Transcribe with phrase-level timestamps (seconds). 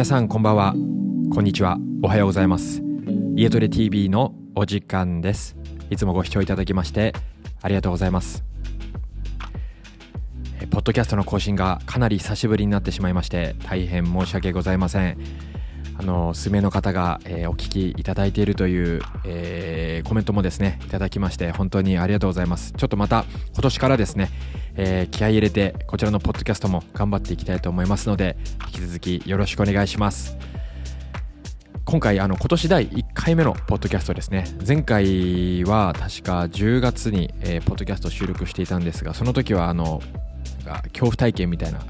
[0.00, 0.72] 皆さんこんばんは。
[1.30, 1.76] こんにちは。
[2.02, 2.82] おはようございます。
[3.36, 5.58] 家トレ TV のお時間です。
[5.90, 7.12] いつもご視聴いただきまして
[7.60, 8.42] ありがとうございます。
[10.70, 15.18] ポッドキャストの更新がかなり久しぶりになってしまいまして大変申し訳ございません。
[16.00, 22.72] あの数名の方が、えー、お聞きいただいているという、えー、コメントもですねいただきまして本当にありがとうございます。
[22.72, 24.30] ちょっとまた今年からですね、
[24.76, 28.38] えー、気合い入れてこちらのポッドキャストも頑張っていきたいと思いますので
[28.68, 30.38] 引き続きよろしくお願いします。
[31.84, 34.46] 今回あの今年第1回目のポッドキャストですね。
[34.66, 40.00] 前回は確か10月に、えー、ポッドキャスト収録していたんですがその時はあの
[40.64, 41.80] 恐怖体験みたいな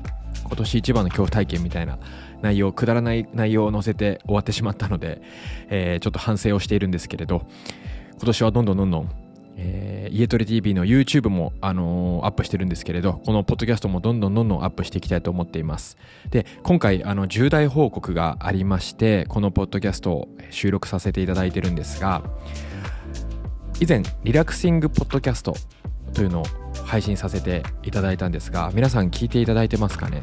[0.43, 1.97] 今年一番の恐怖体験みたいな
[2.43, 5.21] 内容くだらない内容を載せて終わってしまったので、
[5.69, 7.47] えー、ちょっと反省をしているんですけれど
[8.17, 9.31] 今年はどんどんどんどん
[9.63, 15.99] えー、家トレ TV の YouTube も、あのー、アップしてるんですけれど、このポッドキャストもどんどんどんどんアップしていきたいと思っています。
[16.31, 22.23] で、今回、あの、重大報告がありまして、このポッドキャストを収録させていただいてるんですが、
[23.81, 25.55] 以前、リラクシングポッドキャスト
[26.15, 26.45] というのを
[26.87, 30.23] 配信させていただいたんですが、皆さん聞いていただいてますかね？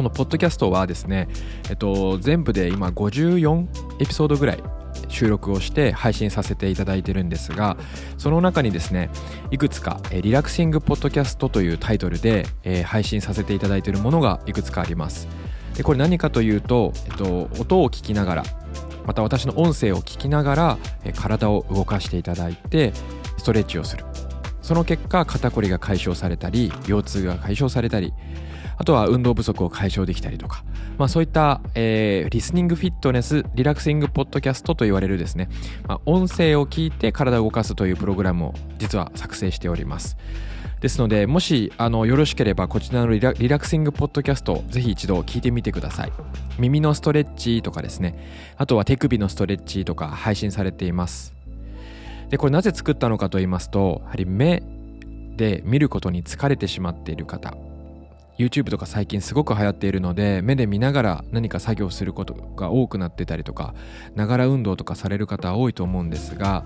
[0.00, 1.28] このポッドキャストはですね、
[1.68, 3.66] えっと、全部で今54
[4.00, 4.62] エピソードぐらい
[5.08, 7.76] 収録をして配信させていただいてるんですが
[8.16, 9.10] その中にですね
[9.50, 12.46] いくつか、リラクシングポッドキャストというタイトルで、
[12.86, 15.28] 配信させていただいているものがいくつかあります。
[15.74, 18.44] でこれ何かというと、えっと、音を聞きながら
[19.04, 20.78] また私の音声を聞きながら、
[21.14, 22.94] 体を動かしていただいて
[23.36, 24.06] ストレッチをする。
[24.62, 28.14] その結果肩こりが解消されたり腰痛が解消されたり
[28.80, 30.64] あとは運動不足を解消できたりとか、
[30.96, 35.50] まあ、そういった、えー、リスニングフィットネスリラクシングポッドキャストと言われるですね、
[35.86, 40.16] まあ、音声を聞いて体を動かすというプログラムを実は作成しております。
[40.80, 46.12] ですのでもしあのよろしければこちらのリラリラクシングポッドキャストぜひ一度聞いてみてください。
[46.58, 48.54] 耳のストレッチとかですね。
[48.56, 51.34] あとは手首のストレッチとか配信されています。
[52.30, 54.62] でこれなぜ作ったのかと言いますとやはり目
[55.36, 57.54] で見ることに疲れてしまっている方。
[58.40, 63.74] YouTube とか最近すごく流行っているので目で見ながら何か作業することが多くなってたりとか
[64.14, 66.64] ながら運動とかされる方多いと思うんですが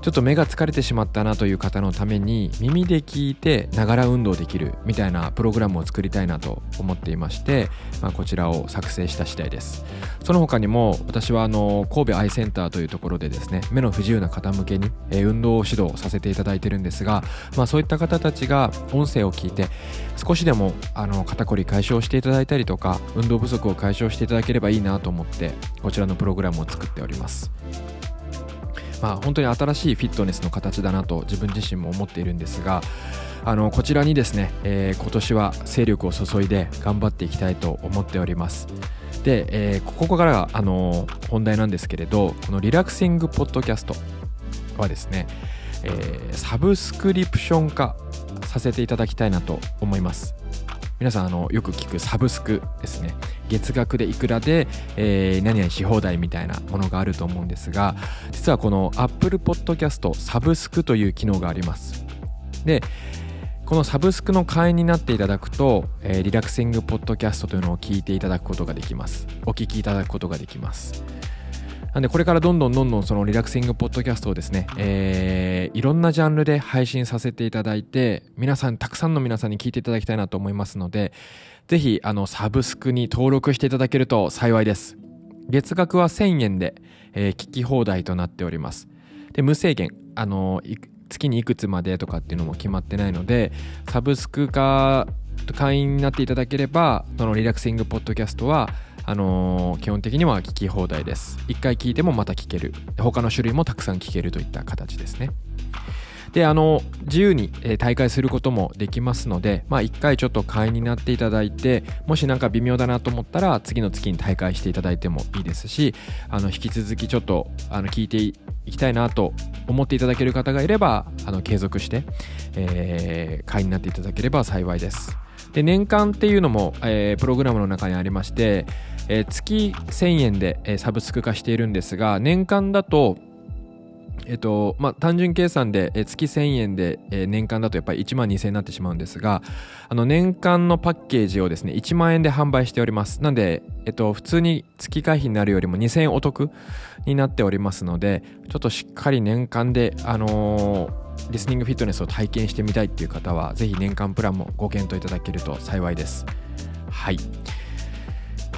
[0.00, 7.68] ちょっと目が疲れてしまったなという方のために耳で聞いてながら運動できるみたいなプログラムを作りたいなと思っていまして、
[8.00, 9.84] まあ、こちらを作成した次第です。
[10.22, 17.24] その他にも私はあの神戸アイセンターというところでですね目の不自由な方向けに、え運動指導させていただいてるんですが、
[17.56, 19.66] まあ、そういった方たちが音声を聞いて
[20.16, 25.52] 少しでもあの肩こり解消していただいたりとか運動不足を解消していただければいいなと思って
[25.82, 27.50] こちらのプログラムを作っております。
[29.02, 32.82] まあ本当に新しいフィットネスの形だなと自分自身も思っているんですが
[33.44, 38.66] あのこちらにですね、えー、今年は精力を注いで頑張っていきたいと思っております。
[39.22, 43.94] で、えー、ここからがあの本題なんですけれどこのリラクシングポッドキャスト
[44.76, 45.26] はですね、
[45.82, 47.96] えー、サブスクリプション化
[48.46, 50.37] させていただきたいなと思います。
[50.98, 53.14] 皆さんあのよく聞くサブスクですね。
[53.48, 54.66] 月額でいくらで、
[54.96, 57.96] えー、何々し放題みたいなものがあると思うんですが
[58.30, 62.04] 実はこの Apple Podcast サブスクという機能があります。
[62.64, 62.82] で
[63.64, 69.26] このサブスクの会員になっていただくと、えー、リラクシングポッドキャストというのを聞いていただくことができます。
[69.44, 71.04] お聞きいただくことができます。
[71.94, 81.12] なんでこれからどんどんどんどんそのリラクシングポッドキャストをですね、えー、いろんなジャンルで配信させていただいて、皆さん、たくさんの皆さんに聞いていただきたいなと思いますので、
[81.66, 84.98] ぜひ、あの、サブスクに登録していただけると幸いです。
[85.48, 86.74] 月額は1000円で、
[87.14, 88.88] えー、聞き放題となっております。
[89.32, 90.62] で、無制限、あの、
[91.08, 93.50] 月にいくつまでとかっていうのも決まってないので、
[93.88, 95.08] サブスク化
[95.54, 98.68] 会員になっていただければ、そのリラクシングポッドキャストは、
[99.08, 101.38] あのー、基本的には聞き放題です。
[101.48, 102.74] 1回聞いてもまた聞ける。
[102.98, 105.30] 他の種類もたくさん聞けるといった形ですね。
[106.32, 115.94] で、あの、自由に、大会することもできますので、まあ、1回ちょっと会員になっていただいて、もしなんか微妙だなと思ったら、次の月に大会していただいてもいいですし、
[116.28, 118.34] あの、引き続きちょっと、あの、聞いてい
[118.66, 119.32] きたいなと
[119.68, 122.04] 思っていただける方がいれば、あの、継続して、
[122.56, 125.16] えー、会員になっていただければ幸いです。
[125.52, 128.66] で、年間っていうのも、えー、プログラムの中にありまして、
[129.08, 133.16] えー、月1000円で、えー、サブスク化しているんですが年間だと
[134.28, 139.42] えっとまあ、単純計算で、月1000円で、年間だとやっぱり1万2000円になってしまうんですが
[139.88, 143.22] あの年間のパッケージをですね1万円で販売しております。
[143.22, 146.50] なんで、えっと、普通に月会費になるよりも2000円お得
[147.06, 156.24] になっておりますのでちょっとしっかり年間であのー、リスニングフィットネスを体験してみたいっていう方はぜひ年間プランもご検討いただけると幸いです。
[156.90, 157.18] はい。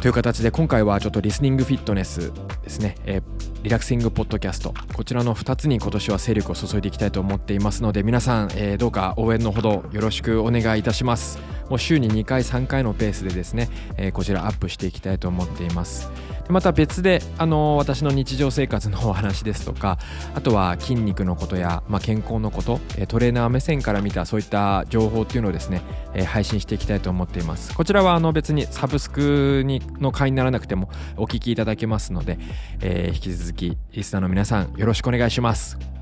[0.01, 2.33] という形で今回はちょっとリスニングフィットネス
[2.63, 3.23] ですね、えー、
[3.63, 4.73] リラクシングポッドキャスト。
[4.95, 11.60] こちらの2つに今年は勢力を注いでいきたいと思っていますので皆さん、えー、どうか応援のほどよろしくお願いいたします。
[11.71, 16.11] もう週に2回3回のペースでですね、えー、こちらアップしていきたいと思っています。
[16.49, 19.99] また別で、あの私の日常生活のお話ですとか
[20.35, 25.83] あとは筋肉のことや、まあ、健康のことトレーナー目線から見たそういった情報っていうのをですね、
[26.13, 27.73] え配信していきたいと思っています。
[27.75, 32.39] こちらはあの別にサブスクにの会にならなくてもお聞きいただけますので、
[32.81, 36.00] えー、引き続きリスナーの皆さんよろしくお願いします。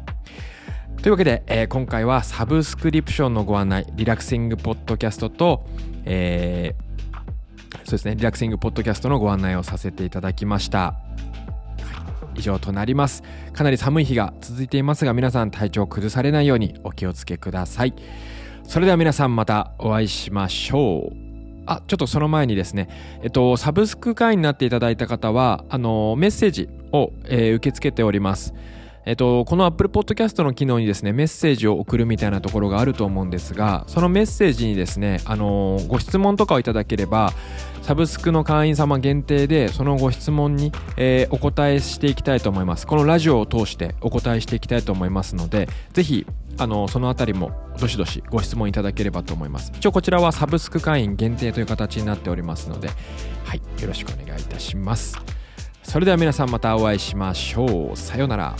[1.02, 5.66] というわけで、えー、今回はサブスクリプションのご案内リラクシングポッドキャストと、
[6.04, 6.88] えー
[7.88, 10.94] そうですね、リラクシングポッドキャストのご案内をさせていただきました。
[12.34, 13.22] 以上となります。
[13.54, 17.94] かなり寒い日が続いていますが、皆さん体調を崩されないようにお気をつけください。
[18.62, 21.16] それでは皆さんまたお会いしましょう。
[21.64, 22.88] あ、ちょっとその前にですね、
[23.22, 28.52] えっと、サブスク会員になっていただいた方は、あの、メッセージを、えー、受け付けております。
[29.08, 37.32] えっと、この Apple Podcast の機能にですね、メッセージを送るみたいなところがあると思うんですが、そのメッセージにですね、あのご質問とかをいただければ、
[37.80, 42.86] サブスクの会員様限定で、そのご質問に、えー、お答えしていきたいと思います。
[42.86, 46.26] このラジオを通してお答えしていきたいと思いますので、ぜひ、
[46.58, 49.72] あの、そのあたりも、どしどしご質問いただければと思います。
[49.74, 52.90] 一応こちらはサブスク会員限定という形になっておりますので、
[53.44, 55.16] はい、よろしくお願いいたします。
[55.82, 57.96] それでは皆さんまたお会いしましょう。
[57.96, 58.54] さようなら。